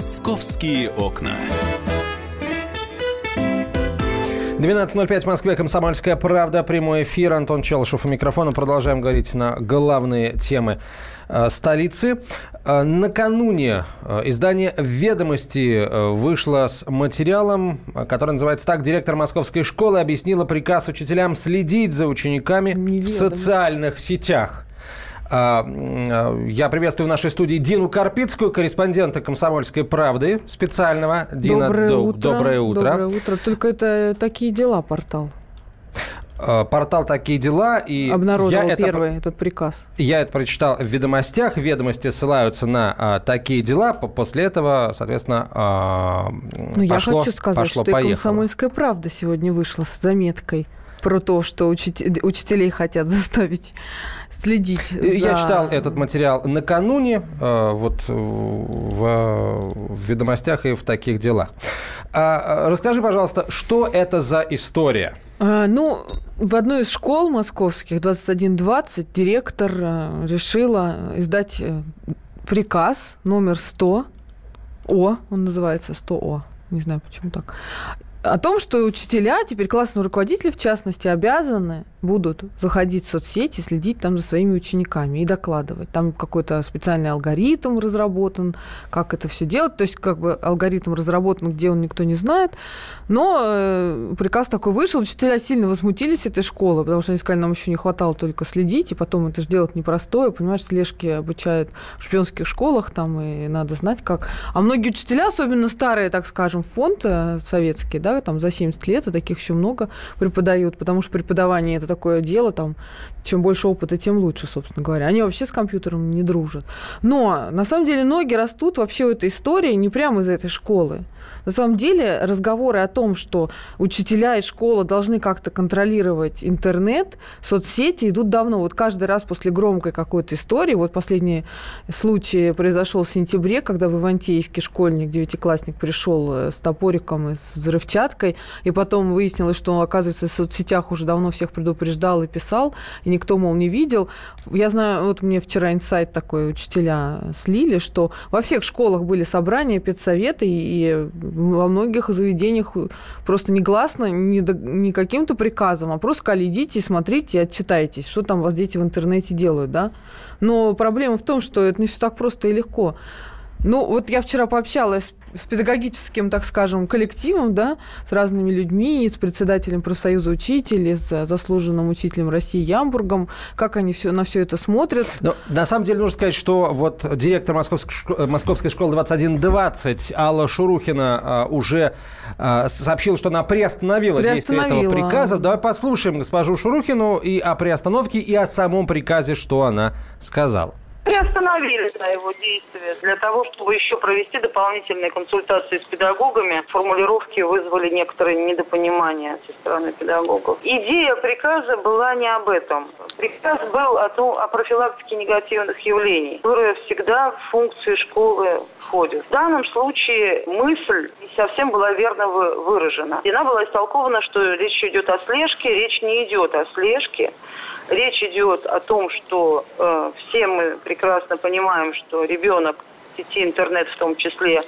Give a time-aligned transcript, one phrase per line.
[0.00, 1.36] «Московские окна».
[4.58, 7.34] 12.05 в Москве, Комсомольская правда, прямой эфир.
[7.34, 8.52] Антон Челышев у микрофона.
[8.52, 10.78] Продолжаем говорить на главные темы
[11.28, 12.18] э, столицы.
[12.64, 18.80] Э, накануне э, издание «Ведомости» вышло с материалом, который называется так.
[18.80, 23.06] Директор московской школы объяснила приказ учителям следить за учениками Неведомо.
[23.06, 24.64] в социальных сетях.
[25.30, 25.64] А,
[26.48, 31.28] я приветствую в нашей студии Дину Карпицкую, корреспондента «Комсомольской правды» специального.
[31.30, 32.20] Дина, доброе, до, утро.
[32.20, 32.82] доброе утро.
[32.82, 33.36] Доброе утро.
[33.36, 35.30] Только это такие дела портал.
[36.36, 37.78] А, портал «Такие дела».
[37.78, 39.86] И Обнародовал я первый это, этот приказ.
[39.98, 41.56] Я это прочитал в «Ведомостях».
[41.56, 43.92] Ведомости ссылаются на а, «Такие дела».
[43.92, 46.30] После этого, соответственно, а,
[46.74, 48.10] Ну, я хочу сказать, пошло, что поехало.
[48.10, 50.66] и «Комсомольская правда» сегодня вышла с заметкой–
[51.00, 53.74] про то, что учитель, учителей хотят заставить
[54.28, 54.88] следить.
[54.88, 55.06] За...
[55.06, 61.52] Я читал этот материал накануне, э, вот в, в ведомостях и в таких делах.
[62.12, 65.14] А, расскажи, пожалуйста, что это за история?
[65.38, 65.98] А, ну,
[66.36, 71.82] в одной из школ московских, 2120, директор э, решила издать э,
[72.46, 74.06] приказ номер 100,
[74.86, 77.54] О, он называется 100О, не знаю, почему так
[78.22, 83.98] о том, что учителя, теперь классные руководители, в частности, обязаны будут заходить в соцсети, следить
[83.98, 85.90] там за своими учениками и докладывать.
[85.90, 88.56] Там какой-то специальный алгоритм разработан,
[88.90, 89.76] как это все делать.
[89.76, 92.52] То есть как бы алгоритм разработан, где он никто не знает.
[93.08, 95.00] Но э, приказ такой вышел.
[95.00, 98.92] Учителя сильно возмутились этой школы, потому что они сказали, нам еще не хватало только следить,
[98.92, 100.30] и потом это же делать непростое.
[100.30, 104.28] Понимаешь, слежки обучают в шпионских школах, там и надо знать как.
[104.52, 109.06] А многие учителя, особенно старые, так скажем, фонд э, советский, да, там за 70 лет,
[109.06, 112.74] и таких еще много преподают, потому что преподавание это такое дело, там,
[113.22, 115.06] чем больше опыта, тем лучше, собственно говоря.
[115.06, 116.64] Они вообще с компьютером не дружат.
[117.02, 121.04] Но, на самом деле, ноги растут вообще в этой истории не прямо из этой школы.
[121.44, 128.10] На самом деле разговоры о том, что учителя и школа должны как-то контролировать интернет, соцсети
[128.10, 128.58] идут давно.
[128.58, 131.44] Вот каждый раз после громкой какой-то истории, вот последний
[131.88, 137.56] случай произошел в сентябре, когда в Ивантеевке школьник, девятиклассник пришел э, с топориком и с
[137.56, 142.74] взрывчаткой, и потом выяснилось, что он, оказывается, в соцсетях уже давно всех предупреждал и писал,
[143.04, 144.08] и никто, мол, не видел.
[144.50, 149.80] Я знаю, вот мне вчера инсайт такой учителя слили, что во всех школах были собрания,
[149.80, 152.76] педсоветы, и во многих заведениях
[153.26, 158.42] просто негласно, не, не каким-то приказом, а просто сказали, идите, смотрите отчитайтесь, что там у
[158.42, 159.92] вас дети в интернете делают, да.
[160.40, 162.96] Но проблема в том, что это не все так просто и легко.
[163.62, 169.16] Ну, вот я вчера пообщалась с педагогическим, так скажем, коллективом, да, с разными людьми, с
[169.16, 175.06] председателем профсоюза учителей, с заслуженным учителем России Ямбургом, как они все, на все это смотрят.
[175.20, 180.48] Но, на самом деле нужно сказать, что вот директор Московской, школы, Московской школы 2120 Алла
[180.48, 181.94] Шурухина а, уже
[182.38, 185.38] а, сообщила, что она приостановила, приостановила действие этого приказа.
[185.38, 190.74] Давай послушаем госпожу Шурухину и о приостановке, и о самом приказе, что она сказала
[191.04, 196.62] приостановили да, его действия для того, чтобы еще провести дополнительные консультации с педагогами.
[196.68, 200.58] Формулировки вызвали некоторые недопонимания со стороны педагогов.
[200.62, 202.90] Идея приказа была не об этом.
[203.16, 209.24] Приказ был о, том, о профилактике негативных явлений, которая всегда в функции школы входит.
[209.26, 213.20] В данном случае мысль не совсем была верно выражена.
[213.24, 217.32] И она была истолкована, что речь идет о слежке, речь не идет о слежке.
[217.90, 222.76] Речь идет о том, что э, все мы прекрасно понимаем, что ребенок
[223.12, 224.62] в сети интернет в том числе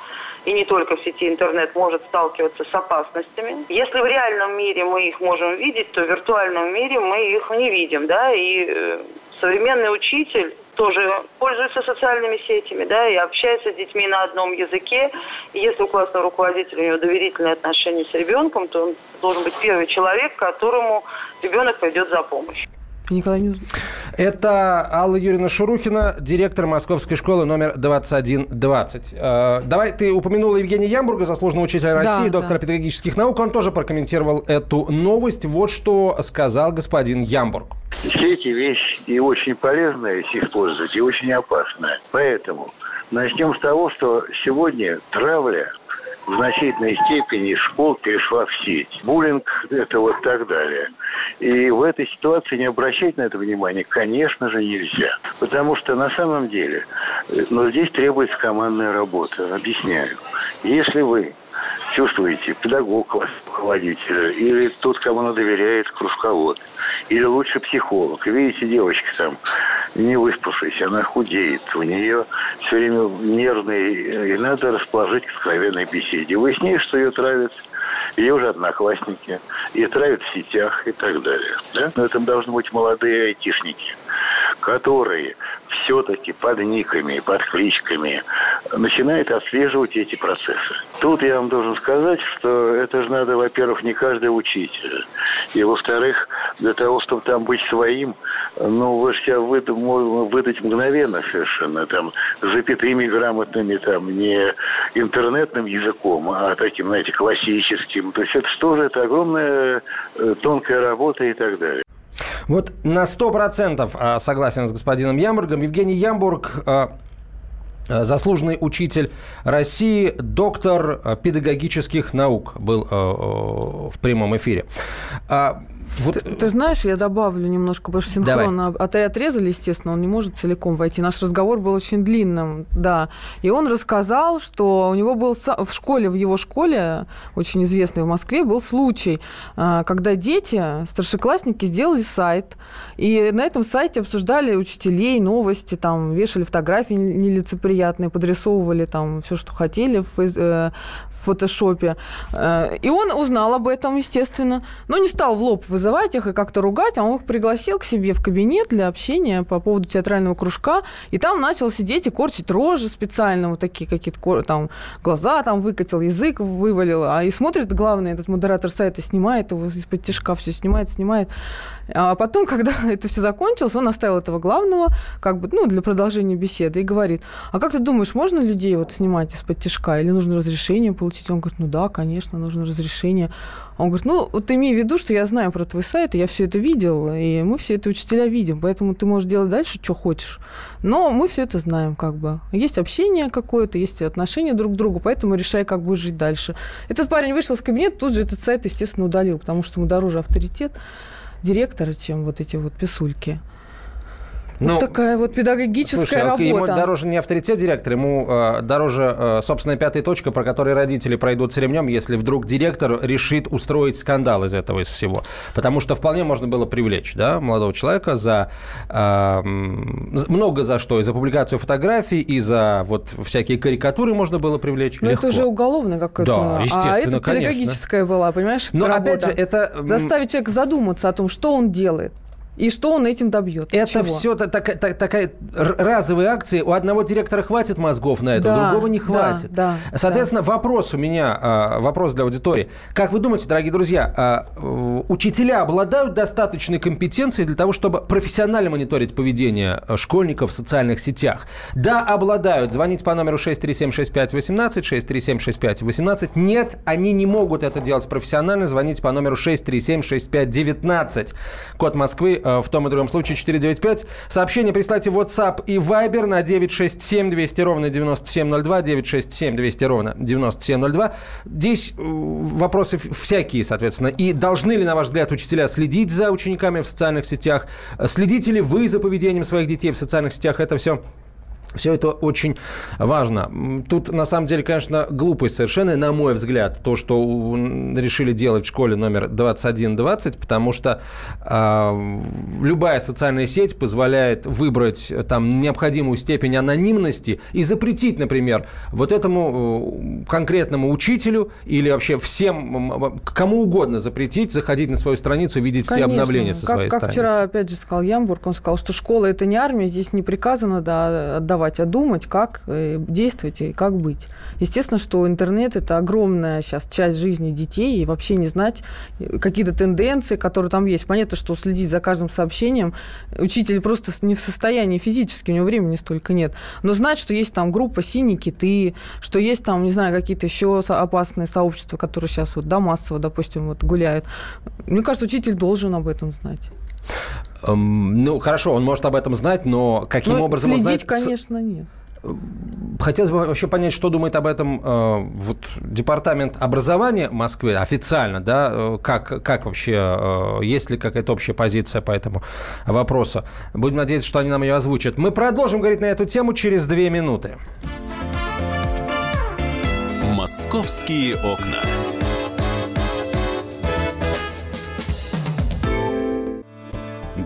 [0.44, 3.65] и не только в сети интернет может сталкиваться с опасностями.
[3.69, 7.71] Если в реальном мире мы их можем видеть, то в виртуальном мире мы их не
[7.71, 9.03] видим, да, и э,
[9.41, 15.12] современный учитель тоже пользуется социальными сетями, да, и общается с детьми на одном языке.
[15.53, 19.54] И если у классного руководителя у него доверительные отношения с ребенком, то он должен быть
[19.62, 21.04] первый человек, которому
[21.43, 22.66] ребенок пойдет за помощью.
[23.12, 23.66] Никогда не узнал.
[24.18, 29.14] Это Алла Юрьевна Шурухина, директор Московской школы номер 2120.
[29.14, 32.59] Э, давай, ты упомянула Евгения Ямбурга, заслуженного учителя России, да, доктора да.
[32.59, 33.38] педагогических наук.
[33.38, 35.44] Он тоже прокомментировал эту новость.
[35.47, 37.68] Вот что сказал господин Ямбург.
[38.03, 42.00] Сети вещь и очень полезная использовать, и очень опасная.
[42.10, 42.72] Поэтому
[43.10, 45.72] начнем с того, что сегодня травля
[46.27, 49.01] в значительной степени школ перешла в сеть.
[49.04, 50.89] Буллинг– это вот так далее.
[51.41, 55.19] И в этой ситуации не обращать на это внимание, конечно же, нельзя.
[55.41, 56.86] Потому что на самом деле,
[57.28, 59.54] э, но здесь требуется командная работа.
[59.54, 60.16] Объясняю.
[60.63, 61.34] Если вы
[61.95, 63.15] чувствуете, педагог
[63.47, 66.59] руководителя, или тот, кому она доверяет, кружковод,
[67.09, 68.27] или лучше психолог.
[68.27, 69.39] Видите, девочка там
[69.94, 71.62] не выспавшаяся, она худеет.
[71.74, 72.24] У нее
[72.66, 76.36] все время нервный, и надо расположить к откровенной беседе.
[76.36, 77.53] Выясняешь, что ее травят
[78.16, 79.41] ее уже одноклассники,
[79.74, 81.56] и травят в сетях и так далее.
[81.74, 81.92] Да?
[81.97, 83.97] Но это должны быть молодые айтишники,
[84.60, 85.36] которые
[85.84, 88.22] все-таки под никами, под кличками
[88.76, 90.74] начинают отслеживать эти процессы.
[91.00, 95.04] Тут я вам должен сказать, что это же надо, во-первых, не каждый учитель.
[95.54, 98.15] И, во-вторых, для того, чтобы там быть своим,
[98.56, 104.54] ну, вы же себя выдать, выдать мгновенно совершенно, там, запятыми грамотными, там, не
[104.94, 108.02] интернетным языком, а таким, знаете, классическим.
[108.15, 109.83] То есть это что же, это огромная
[110.16, 111.83] э, тонкая работа и так далее.
[112.49, 115.63] Вот на 100% а, согласен с господином Ямбургом.
[115.63, 116.99] Евгений Ямбург а,
[117.89, 119.10] а, заслуженный учитель
[119.45, 124.66] России, доктор педагогических наук был в прямом эфире.
[125.98, 126.15] Вот...
[126.15, 129.04] Ты, ты знаешь, я добавлю немножко, потому что синхронно Давай.
[129.04, 131.03] отрезали, естественно, он не может целиком войти.
[131.03, 133.10] Наш разговор был очень длинным, да.
[133.42, 137.06] И он рассказал, что у него был в школе, в его школе,
[137.36, 139.21] очень известной в Москве, был случай,
[139.56, 142.56] а, когда дети, старшеклассники, сделали сайт,
[142.97, 149.53] и на этом сайте обсуждали учителей, новости, там, вешали фотографии нелицеприятные, подрисовывали там все, что
[149.53, 150.71] хотели в, э,
[151.09, 151.97] в фотошопе.
[152.34, 155.81] Э, и он узнал об этом, естественно, но не стал в лоб вызывать
[156.14, 159.60] их и как-то ругать, а он их пригласил к себе в кабинет для общения по
[159.60, 164.70] поводу театрального кружка, и там начал сидеть и корчить рожи специально, вот такие какие-то там
[165.02, 170.02] глаза там выкатил, язык вывалил, а и смотрит, главное, этот модератор сайта снимает его из-под
[170.02, 171.28] тяжка, все снимает, снимает.
[171.94, 174.89] А потом, когда это все закончилось, он оставил этого главного,
[175.21, 177.22] как бы, ну, для продолжения беседы, и говорит,
[177.53, 181.30] а как ты думаешь, можно людей вот снимать из-под тяжка, или нужно разрешение получить?
[181.30, 183.30] Он говорит, ну да, конечно, нужно разрешение.
[183.78, 186.27] Он говорит, ну, вот имей в виду, что я знаю про твой сайт, и я
[186.27, 189.94] все это видел, и мы все это учителя видим, поэтому ты можешь делать дальше, что
[189.94, 190.39] хочешь.
[190.83, 192.41] Но мы все это знаем, как бы.
[192.53, 196.54] Есть общение какое-то, есть отношения друг к другу, поэтому решай, как будешь жить дальше.
[196.89, 200.18] Этот парень вышел из кабинета, тут же этот сайт, естественно, удалил, потому что ему дороже
[200.18, 200.72] авторитет
[201.42, 203.41] директора, чем вот эти вот писульки.
[204.62, 206.42] Ну, вот такая вот педагогическая слушай, работа.
[206.42, 211.16] Ему дороже не авторитет директора, ему э, дороже, э, собственно, пятая точка, про которой родители
[211.16, 215.22] пройдут с ремнем, если вдруг директор решит устроить скандал из этого, из всего.
[215.54, 218.50] Потому что вполне можно было привлечь да, молодого человека за
[218.88, 221.00] э, много за что.
[221.00, 225.00] И за публикацию фотографий, и за вот всякие карикатуры можно было привлечь.
[225.00, 225.26] Но легко.
[225.26, 226.34] это уже уголовное какое-то.
[226.34, 228.15] Да, естественно, А это педагогическая конечно.
[228.15, 229.12] была, понимаешь, Но работа.
[229.12, 229.72] опять же, это...
[229.82, 232.12] Заставить человека задуматься о том, что он делает.
[232.57, 233.75] И что он этим добьется?
[233.75, 234.04] Это Чего?
[234.04, 236.63] все так, так, такая разовая акция.
[236.63, 239.53] У одного директора хватит мозгов на это, да, у другого не хватит.
[239.53, 240.53] Да, да, Соответственно, да.
[240.53, 242.69] вопрос у меня, а, вопрос для аудитории.
[242.93, 244.49] Как вы думаете, дорогие друзья, а,
[245.09, 251.47] учителя обладают достаточной компетенцией для того, чтобы профессионально мониторить поведение а, школьников в социальных сетях?
[251.75, 252.71] Да, обладают.
[252.72, 256.33] Звоните по номеру 6376518, 6376518.
[256.35, 258.66] Нет, они не могут это делать профессионально.
[258.66, 261.35] Звоните по номеру 6376519.
[261.78, 264.06] Код Москвы в том и другом случае 495.
[264.28, 271.14] Сообщение присылайте в WhatsApp и Viber на 967 200 ровно 9702, 967 200 ровно 9702.
[271.44, 274.09] Здесь э, вопросы всякие, соответственно.
[274.09, 277.66] И должны ли, на ваш взгляд, учителя следить за учениками в социальных сетях?
[278.06, 280.61] Следите ли вы за поведением своих детей в социальных сетях?
[280.61, 281.02] Это все
[281.75, 282.56] все это очень
[282.99, 283.50] важно.
[283.88, 287.54] Тут, на самом деле, конечно, глупость совершенно, на мой взгляд, то, что
[287.96, 291.00] решили делать в школе номер 2120, потому что
[291.44, 292.20] э,
[292.62, 300.90] любая социальная сеть позволяет выбрать там необходимую степень анонимности и запретить, например, вот этому конкретному
[300.90, 306.08] учителю или вообще всем, кому угодно запретить заходить на свою страницу, видеть Конечно.
[306.08, 307.20] все обновления со как, своей как страницы.
[307.20, 310.23] Как вчера, опять же, сказал Ямбург, он сказал, что школа– это не армия, здесь не
[310.23, 314.28] приказано да, отдавать рисовать, а думать, как э, действовать и как быть.
[314.61, 318.83] Естественно, что интернет– это огромная сейчас часть жизни детей, и вообще не знать
[319.19, 321.07] э, какие-то тенденции, которые там есть.
[321.07, 322.95] Понятно, что следить за каждым сообщением
[323.38, 326.54] учитель просто не в состоянии физически, у него времени столько нет.
[326.83, 330.81] Но знать, что есть там группа «Синие киты», что есть там, не знаю, какие-то еще
[330.81, 334.25] опасные сообщества, которые сейчас вот, да, массово, допустим, вот гуляют.
[334.87, 336.71] Мне кажется, учитель должен об этом знать.
[337.64, 341.06] Эм, ну, хорошо, он может об этом знать, но каким ну, образом следить, знать...
[341.06, 341.87] конечно, нет.
[343.00, 348.71] Хотелось бы вообще понять, что думает об этом э, вот, департамент образования Москвы официально, да,
[348.73, 352.42] э, как, как вообще, э, есть ли какая-то общая позиция по этому
[352.87, 353.44] вопросу.
[353.75, 355.18] Будем надеяться, что они нам ее озвучат.
[355.18, 357.56] Мы продолжим говорить на эту тему через две минуты.
[360.32, 361.78] Московские окна.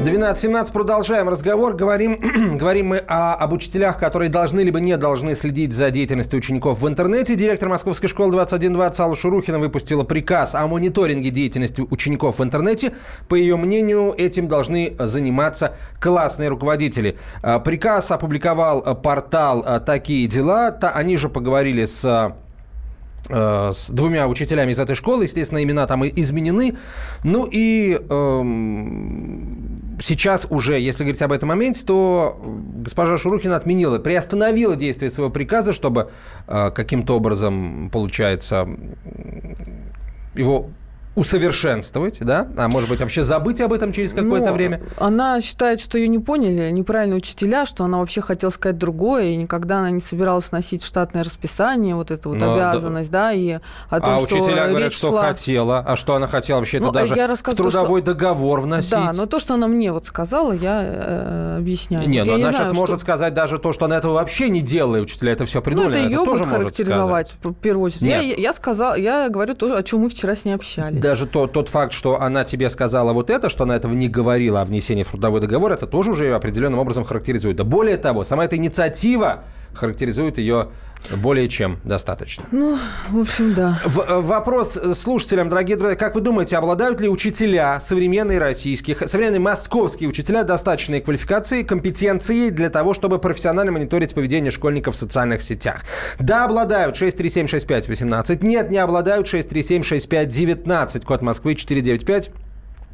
[0.00, 0.72] 12.17.
[0.72, 1.74] Продолжаем разговор.
[1.74, 6.80] Говорим, говорим мы о, об учителях, которые должны либо не должны следить за деятельностью учеников
[6.80, 7.36] в интернете.
[7.36, 12.94] Директор Московской школы 2120 Алла Шурухина выпустила приказ о мониторинге деятельности учеников в интернете.
[13.28, 17.18] По ее мнению, этим должны заниматься классные руководители.
[17.42, 20.68] А, приказ опубликовал портал а, «Такие дела».
[20.94, 22.34] Они же поговорили с
[23.28, 25.24] с двумя учителями из этой школы.
[25.24, 26.76] Естественно, имена там изменены.
[27.22, 32.40] Ну и эм, сейчас уже, если говорить об этом моменте, то
[32.76, 36.10] госпожа Шурухина отменила, приостановила действие своего приказа, чтобы
[36.48, 38.68] э, каким-то образом, получается,
[40.34, 40.70] его
[41.20, 42.48] усовершенствовать, да?
[42.56, 44.80] А может быть, вообще забыть об этом через какое-то ну, время?
[44.96, 49.36] Она считает, что ее не поняли, неправильно учителя, что она вообще хотела сказать другое, и
[49.36, 53.32] никогда она не собиралась носить штатное расписание, вот эту вот Но, ну, обязанность, да, да
[53.32, 53.58] и
[53.90, 55.28] о том, а что учителя говорят, речь что шла...
[55.28, 58.14] хотела, а что она хотела вообще ну, это даже я в трудовой то, что...
[58.14, 58.92] договор вносить.
[58.92, 62.08] Да, но то, что она мне вот сказала, я э, объясняю.
[62.08, 63.02] Не, вот но она не сейчас знаю, может что...
[63.02, 65.92] сказать даже то, что она этого вообще не делала, и учителя это все придумали.
[65.92, 68.02] Ну, это ее это будет характеризовать, в первую очередь.
[68.02, 68.22] Нет.
[68.24, 70.96] Я, я, сказала, я говорю то, о чем мы вчера с ней общались.
[71.10, 74.60] Даже то, тот факт, что она тебе сказала вот это, что она этого не говорила
[74.60, 77.56] о внесении в трудовой договор, это тоже уже ее определенным образом характеризует.
[77.56, 79.42] Да более того, сама эта инициатива
[79.74, 80.68] характеризует ее
[81.16, 82.44] более чем достаточно.
[82.52, 83.80] Ну, в общем, да.
[83.84, 85.96] В, э, вопрос слушателям, дорогие друзья.
[85.96, 92.68] Как вы думаете, обладают ли учителя, современные российские, современные московские учителя достаточной квалификации, компетенции для
[92.68, 95.82] того, чтобы профессионально мониторить поведение школьников в социальных сетях?
[96.18, 98.44] Да, обладают 6376518.
[98.44, 101.04] Нет, не обладают 6376519.
[101.04, 102.30] Код Москвы 495.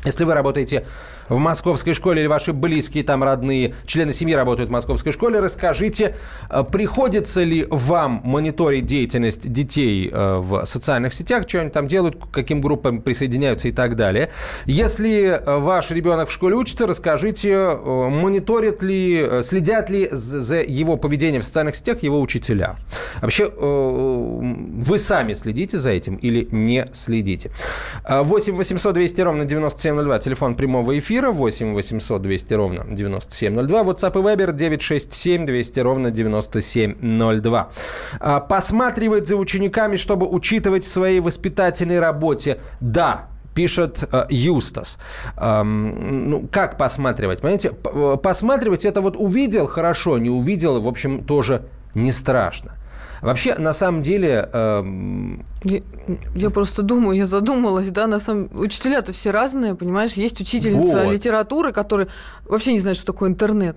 [0.05, 0.85] Если вы работаете
[1.29, 6.15] в московской школе или ваши близкие там родные, члены семьи работают в московской школе, расскажите,
[6.49, 12.17] э, приходится ли вам мониторить деятельность детей э, в социальных сетях, что они там делают,
[12.17, 14.31] к каким группам присоединяются и так далее.
[14.67, 21.43] Если э, ваш ребенок в школе учится, расскажите, мониторят ли, следят ли за его поведением
[21.43, 22.77] в социальных сетях его учителя.
[23.21, 27.51] Вообще, вы сами следите за этим или не следите?
[28.09, 29.45] 8 800 200 ровно
[29.87, 33.83] 9702, телефон прямого эфира эфира 8 800 200 ровно 9702.
[33.83, 37.69] WhatsApp и Viber 967 200 ровно 9702.
[38.21, 42.59] А, посматривать за учениками, чтобы учитывать в своей воспитательной работе.
[42.81, 44.99] Да, пишет э, Юстас.
[45.37, 47.41] Эм, ну, как посматривать?
[47.41, 51.63] Понимаете, э, посматривать это вот увидел, хорошо, не увидел, в общем, тоже
[51.95, 52.73] не страшно.
[53.27, 54.49] Вообще, на самом деле...
[54.53, 54.85] Э...
[55.65, 55.81] Я,
[56.37, 60.13] я просто думаю, я задумалась, да, на самом учителя-то все разные, понимаешь?
[60.13, 61.13] Есть учительница вот.
[61.13, 62.07] литературы, которая
[62.45, 63.77] вообще не знает, что такое интернет.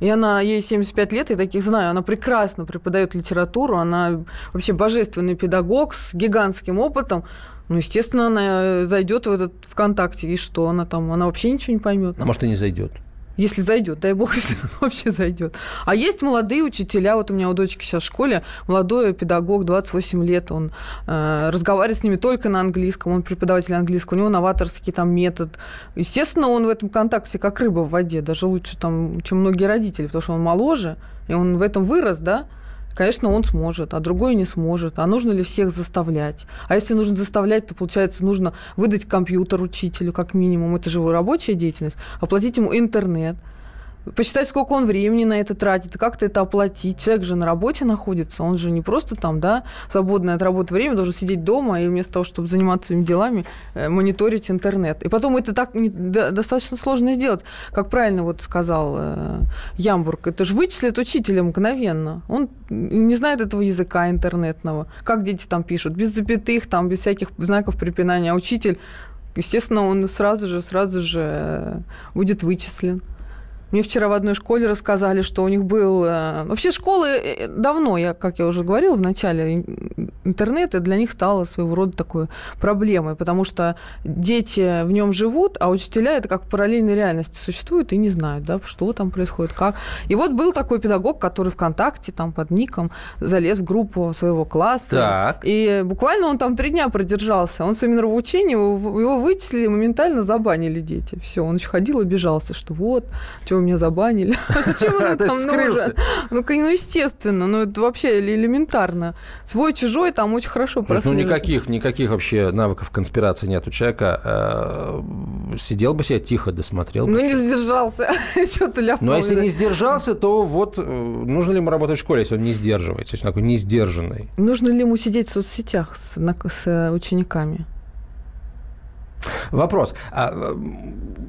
[0.00, 5.36] И она, ей 75 лет, я таких знаю, она прекрасно преподает литературу, она вообще божественный
[5.36, 7.22] педагог с гигантским опытом.
[7.68, 11.12] Ну, естественно, она зайдет в этот ВКонтакте, и что она там?
[11.12, 12.16] Она вообще ничего не поймет.
[12.18, 12.92] А может, и не зайдет.
[13.40, 15.54] Если зайдет, дай бог, если вообще зайдет.
[15.86, 20.22] А есть молодые учителя, вот у меня у дочки сейчас в школе, молодой педагог, 28
[20.24, 20.72] лет, он
[21.06, 25.58] э, разговаривает с ними только на английском, он преподаватель английского, у него новаторский там метод.
[25.96, 30.04] Естественно, он в этом контакте как рыба в воде, даже лучше там, чем многие родители,
[30.04, 32.46] потому что он моложе, и он в этом вырос, да,
[32.94, 34.98] конечно, он сможет, а другой не сможет.
[34.98, 36.46] А нужно ли всех заставлять?
[36.68, 40.76] А если нужно заставлять, то, получается, нужно выдать компьютер учителю, как минимум.
[40.76, 41.96] Это же его рабочая деятельность.
[42.20, 43.36] Оплатить ему интернет–
[44.14, 46.98] посчитать, сколько он времени на это тратит, как-то это оплатить.
[46.98, 50.94] Человек же на работе находится, он же не просто там, да, свободное от работы время,
[50.94, 55.02] должен сидеть дома и вместо того, чтобы заниматься своими делами, э, мониторить интернет.
[55.02, 57.44] И потом это так не, да, достаточно сложно сделать.
[57.72, 59.40] Как правильно вот сказал э,
[59.76, 62.22] Ямбург, это же вычислит учителя мгновенно.
[62.28, 64.86] Он не знает этого языка интернетного.
[65.04, 68.32] Как дети там пишут, без запятых, там, без всяких знаков препинания.
[68.32, 68.78] А учитель,
[69.36, 71.80] естественно, он сразу же, сразу же э,
[72.14, 73.00] будет вычислен.
[73.72, 76.04] Мне вчера в одной школе рассказали, что у них был...
[76.04, 79.64] Э, вообще школы э, давно, я, как я уже говорила в начале
[80.24, 82.26] интернет для них стало своего рода такой
[82.60, 87.92] проблемой, потому что дети в нем живут, а учителя это как в параллельной реальности существуют
[87.92, 89.76] и не знают, да, что там происходит, как.
[90.08, 94.90] И вот был такой педагог, который ВКонтакте там под ником залез в группу своего класса.
[94.90, 95.40] Так.
[95.44, 97.64] И буквально он там три дня продержался.
[97.64, 101.18] Он своими нравоучениями, его вычислили, моментально забанили дети.
[101.20, 103.04] Все, он еще ходил и обижался, что вот,
[103.44, 104.34] что вы меня забанили.
[104.64, 105.94] Зачем он там нужен?
[106.30, 109.14] Ну, ну, естественно, ну это вообще элементарно.
[109.44, 114.20] Свой-чужой там очень хорошо Ну, никаких, никаких вообще навыков конспирации нет у человека.
[114.24, 117.06] Э, сидел бы себе тихо, досмотрел.
[117.06, 118.08] Ну, не сдержался.
[118.46, 119.10] Что-то ляпнул.
[119.10, 122.36] Ну, а если не сдержался, то вот э, нужно ли ему работать в школе, если
[122.36, 124.28] он не сдерживается, если он такой не сдержанный?
[124.36, 127.66] Нужно ли ему сидеть в соцсетях с, с учениками?
[129.50, 129.94] Вопрос.
[130.12, 130.54] А, э,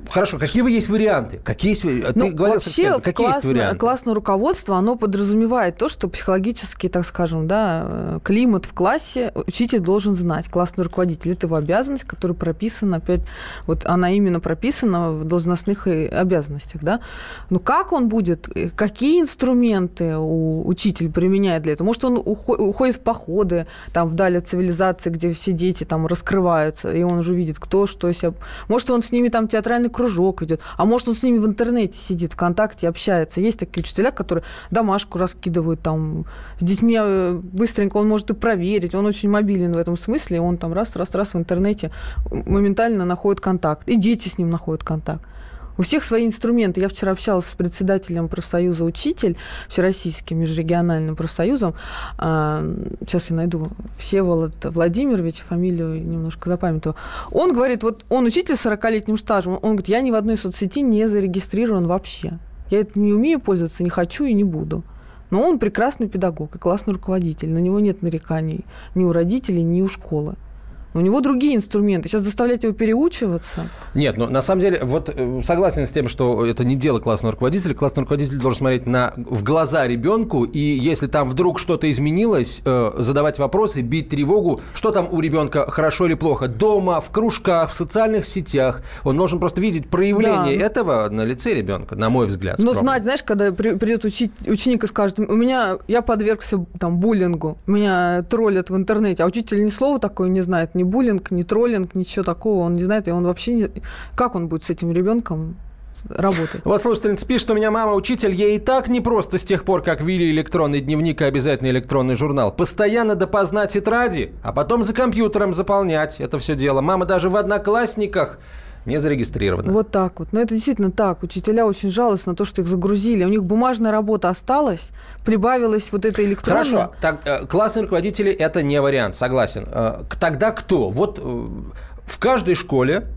[0.09, 1.39] хорошо, какие вы есть варианты?
[1.43, 3.77] Какие есть, ну, ты говорил, вообще, какие классно, есть варианты?
[3.77, 9.79] Классное руководство, оно подразумевает то, что психологически, так скажем, да, э, климат в классе учитель
[9.79, 10.49] должен знать.
[10.49, 13.21] Классный руководитель– это его обязанность, которая прописана, опять,
[13.65, 17.01] вот она именно прописана в должностных обязанностях, да.
[17.49, 21.87] Но как он будет, э, какие инструменты у, учитель применяет для этого?
[21.87, 27.03] Может, он уходит в походы, там, вдали от цивилизации, где все дети там раскрываются, и
[27.03, 28.33] он уже видит, кто что себя...
[28.67, 31.97] Может, он с ними там театральный кружок ведет, а может, он с ними в интернете
[31.97, 33.41] сидит, ВКонтакте, общается.
[33.41, 36.25] Есть такие учителя, которые домашку раскидывают там
[36.59, 40.57] с детьми э, быстренько, он может и проверить, он очень мобилен в этом смысле, он
[40.57, 41.91] там раз-раз-раз в интернете
[42.29, 45.25] моментально находит контакт, и дети с ним находят контакт.
[45.77, 46.81] У всех свои инструменты.
[46.81, 49.37] Я вчера общалась с председателем профсоюза «Учитель»,
[49.67, 51.73] Всероссийским межрегиональным профсоюзом.
[52.17, 52.63] А,
[53.01, 53.69] сейчас я найду.
[53.97, 56.95] Всеволод Владимирович, фамилию немножко запамятовал.
[57.31, 59.53] Он говорит, вот он учитель с 40-летним стажем.
[59.53, 62.39] Он говорит, я ни в одной соцсети не зарегистрирован вообще.
[62.69, 64.83] Я это не умею пользоваться, не хочу и не буду.
[65.29, 67.49] Но он прекрасный педагог и классный руководитель.
[67.49, 70.35] На него нет нареканий ни у родителей, ни у школы.
[70.93, 72.09] У него другие инструменты.
[72.09, 73.67] Сейчас заставлять его переучиваться.
[73.93, 77.31] Нет, ну на самом деле, вот э, согласен с тем, что это не дело классного
[77.31, 77.73] руководителя.
[77.73, 82.91] Классный руководитель должен смотреть на, в глаза ребенку, и если там вдруг что-то изменилось, э,
[82.97, 86.47] задавать вопросы, бить тревогу, что там у ребенка хорошо или плохо.
[86.47, 88.81] Дома, в кружках, в социальных сетях.
[89.03, 90.65] Он должен просто видеть проявление да.
[90.65, 92.59] этого на лице ребенка, на мой взгляд.
[92.59, 97.57] Но знать, знаешь, когда придет учить, ученик и скажет, у меня, я подвергся там буллингу,
[97.65, 101.95] меня троллят в интернете, а учитель ни слова такое не знает, ни буллинг, ни троллинг,
[101.95, 103.69] ничего такого он не знает, и он вообще не...
[104.15, 105.55] Как он будет с этим ребенком
[106.09, 106.61] работать.
[106.63, 109.83] Вот слушательница пишет, у меня мама учитель, ей и так не просто с тех пор,
[109.83, 112.51] как ввели электронный дневник и обязательно электронный журнал.
[112.51, 116.81] Постоянно допоздна тетради, а потом за компьютером заполнять это все дело.
[116.81, 118.39] Мама даже в одноклассниках
[118.85, 119.71] не зарегистрировано.
[119.71, 120.29] Вот так вот.
[120.31, 121.23] Но это действительно так.
[121.23, 123.23] Учителя очень жалуются на то, что их загрузили.
[123.23, 124.91] У них бумажная работа осталась,
[125.23, 126.63] прибавилась вот эта электронная.
[126.63, 126.91] Хорошо.
[126.99, 129.65] Так, э, классные руководители– это не вариант, согласен.
[129.67, 130.89] Э, тогда кто?
[130.89, 131.47] Вот э,
[132.05, 133.07] в каждой школе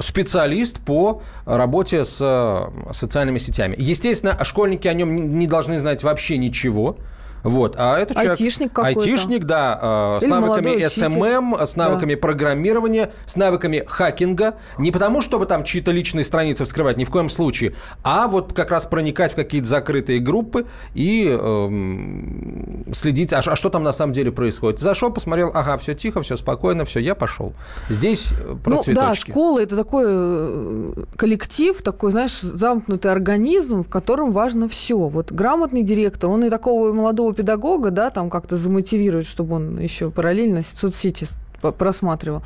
[0.00, 3.74] специалист по работе с социальными сетями.
[3.76, 6.96] Естественно, школьники о нем не должны знать вообще ничего.
[7.42, 8.32] Вот, а это человек...
[8.32, 9.00] Айтишник какой-то.
[9.00, 12.20] Айтишник, да, э, с навыками SMM, с навыками да.
[12.20, 14.56] программирования, с навыками хакинга.
[14.78, 18.70] Не потому, чтобы там чьи-то личные страницы вскрывать, ни в коем случае, а вот как
[18.70, 24.12] раз проникать в какие-то закрытые группы и эм, следить, а, а что там на самом
[24.12, 24.80] деле происходит.
[24.80, 27.52] Зашел, посмотрел, ага, все тихо, все спокойно, все, я пошел.
[27.88, 29.26] Здесь э, про ну, цветочки.
[29.26, 34.96] Да, школа– это такой э, коллектив, такой, знаешь, замкнутый организм, в котором важно все.
[34.96, 39.78] Вот грамотный директор, он и такого молодого молодого педагога, да, там как-то замотивировать, чтобы он
[39.78, 41.26] еще параллельно соцсети
[41.78, 42.42] просматривал.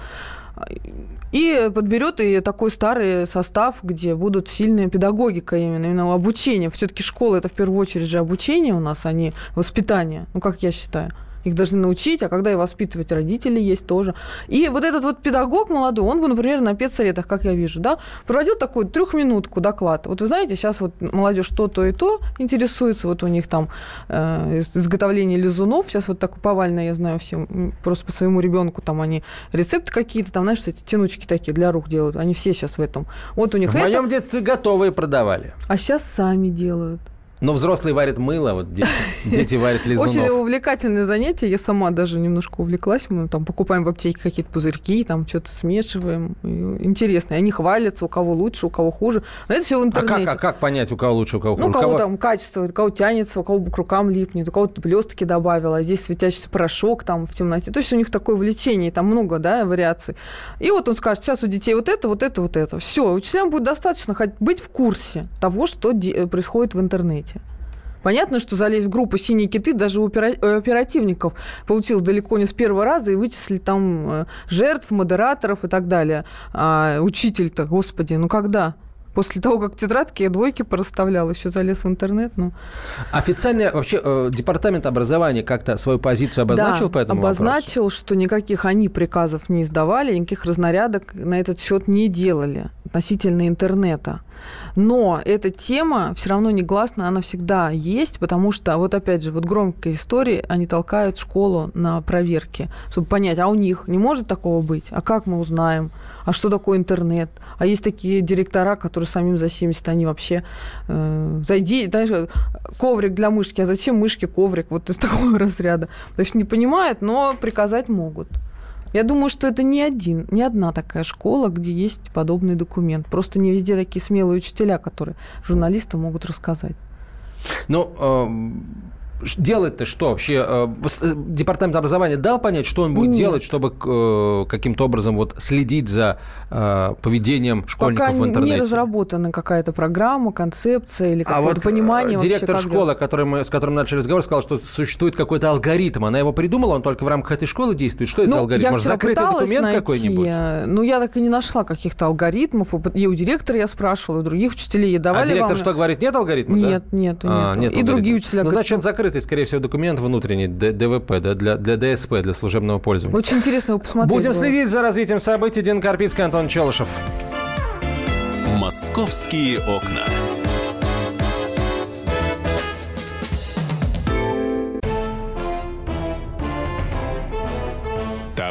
[1.33, 6.69] И подберет и такой старый состав, где будут сильная педагогика именно, именно обучение.
[6.69, 10.63] Все-таки школа это в первую очередь же обучение у нас, а не воспитание, ну как
[10.63, 11.11] я считаю.
[11.45, 14.15] Их должны научить, а когда и воспитывать родители есть тоже.
[14.49, 17.99] И вот этот вот педагог молодой, он бы, например, на педсоветах, как я вижу, да,
[18.27, 20.07] проводил такую трехминутку доклад.
[20.07, 23.69] Вот вы знаете, сейчас вот молодежь то, то и то интересуется, вот у них там
[24.09, 27.47] э, изготовление лизунов, сейчас вот так повально, я знаю все,
[27.83, 31.89] просто по своему ребенку там они рецепты какие-то, там, знаешь, эти тянучки такие для рук
[31.89, 33.07] делают, они все сейчас в этом.
[33.37, 33.85] Вот у них В это...
[33.85, 35.55] моем детстве готовые продавали.
[35.69, 37.01] А сейчас сами делают.
[37.43, 38.89] Но взрослые варят мыло, вот дети,
[39.25, 40.11] дети варят лизунов.
[40.15, 41.49] Очень увлекательное занятие.
[41.49, 43.11] Я сама даже немножко увлеклась.
[43.11, 46.37] Мы там покупаем в аптеке какие-то пузырьки, там что-то смешиваем.
[46.45, 47.35] Интересно.
[47.35, 49.25] И они хвалятся, у кого лучше, у кого хуже.
[49.49, 50.23] Но это все в интернете.
[50.23, 51.65] А как, а как понять, у кого лучше, у кого хуже?
[51.67, 54.53] Ну, у кого, кого там качество, у кого тянется, у кого к рукам липнет, у
[54.53, 57.73] кого блестки добавила, а здесь светящийся порошок там в темноте.
[57.73, 60.15] То есть у них такое влечение, там много, да, вариаций.
[60.61, 62.79] И вот он скажет, сейчас у детей вот это, вот это, вот это.
[62.79, 65.93] Все, учителям будет достаточно хоть быть в курсе того, что
[66.31, 67.32] происходит в интернете.
[68.03, 71.35] Понятно, что залезть в группу «Синие киты» даже у оперативников
[71.67, 76.25] получилось далеко не с первого раза, и вычислили там э, жертв, модераторов и так далее.
[76.53, 78.75] А учитель-то, господи, ну когда?
[79.15, 82.33] После того, как тетрадки я двойки пораставлял, еще залез в интернет.
[82.37, 82.53] Ну.
[83.11, 87.97] Официально вообще э, департамент образования как-то свою позицию обозначил да, по этому обозначил, вопросу?
[87.99, 94.21] что никаких они приказов не издавали, никаких разнарядок на этот счет не делали относительно интернета.
[94.77, 99.45] Но эта тема все равно негласно, она всегда есть, потому что, вот опять же, вот
[99.45, 104.61] громкие истории, они толкают школу на проверки, чтобы понять, а у них не может такого
[104.61, 104.85] быть?
[104.91, 105.91] А как мы узнаем?
[106.25, 107.31] А что такое интернет?
[107.59, 110.43] А есть такие директора, которые самим за 70, они вообще...
[110.89, 112.29] Э, зайди, знаешь,
[112.79, 114.67] коврик для мышки, а зачем мышке коврик?
[114.71, 115.89] Вот из такого разряда.
[116.17, 118.29] То есть не понимают, но приказать могут.
[118.93, 123.07] Я думаю, что это не один, не одна такая школа, где есть подобный документ.
[123.07, 126.77] Просто не везде такие смелые учителя, которые журналистам могут рассказать.
[127.69, 127.93] Ну,
[129.37, 130.45] делать-то что вообще?
[130.47, 130.69] Э,
[131.03, 133.19] э, департамент образования дал понять, что он будет Нет.
[133.19, 136.19] делать, чтобы э, каким-то образом вот следить за
[136.51, 138.57] поведением школьников Пока в интернете?
[138.57, 143.25] не разработана какая-то программа, концепция или а какое-то а вот понимание директор вообще, школы, который
[143.25, 146.05] мы, с которым начали разговор, сказал, что существует какой-то алгоритм.
[146.05, 148.11] Она его придумала, он только в рамках этой школы действует.
[148.11, 148.65] Что это ну, за алгоритм?
[148.65, 150.29] Я Может, закрытый документ найти, какой-нибудь?
[150.67, 152.75] Ну, я так и не нашла каких-то алгоритмов.
[152.93, 154.99] И у директора я спрашивала, и других учителей.
[154.99, 155.57] Давали а директор вам...
[155.57, 156.03] что говорит?
[156.03, 156.57] Нет алгоритма?
[156.57, 156.99] Нет, да?
[156.99, 157.73] нет, а, нет.
[157.73, 158.45] И другие учителя.
[158.45, 162.79] Ну, значит, закрытый, скорее всего, документ документ внутренний, ДВП, да, для, для ДСП, для служебного
[162.79, 163.19] пользования.
[163.19, 164.11] Очень интересно его посмотреть.
[164.11, 164.41] Будем было.
[164.41, 165.63] следить за развитием событий.
[165.63, 166.89] Дин Карпицкий, Антон Челышев.
[168.59, 170.22] «Московские окна».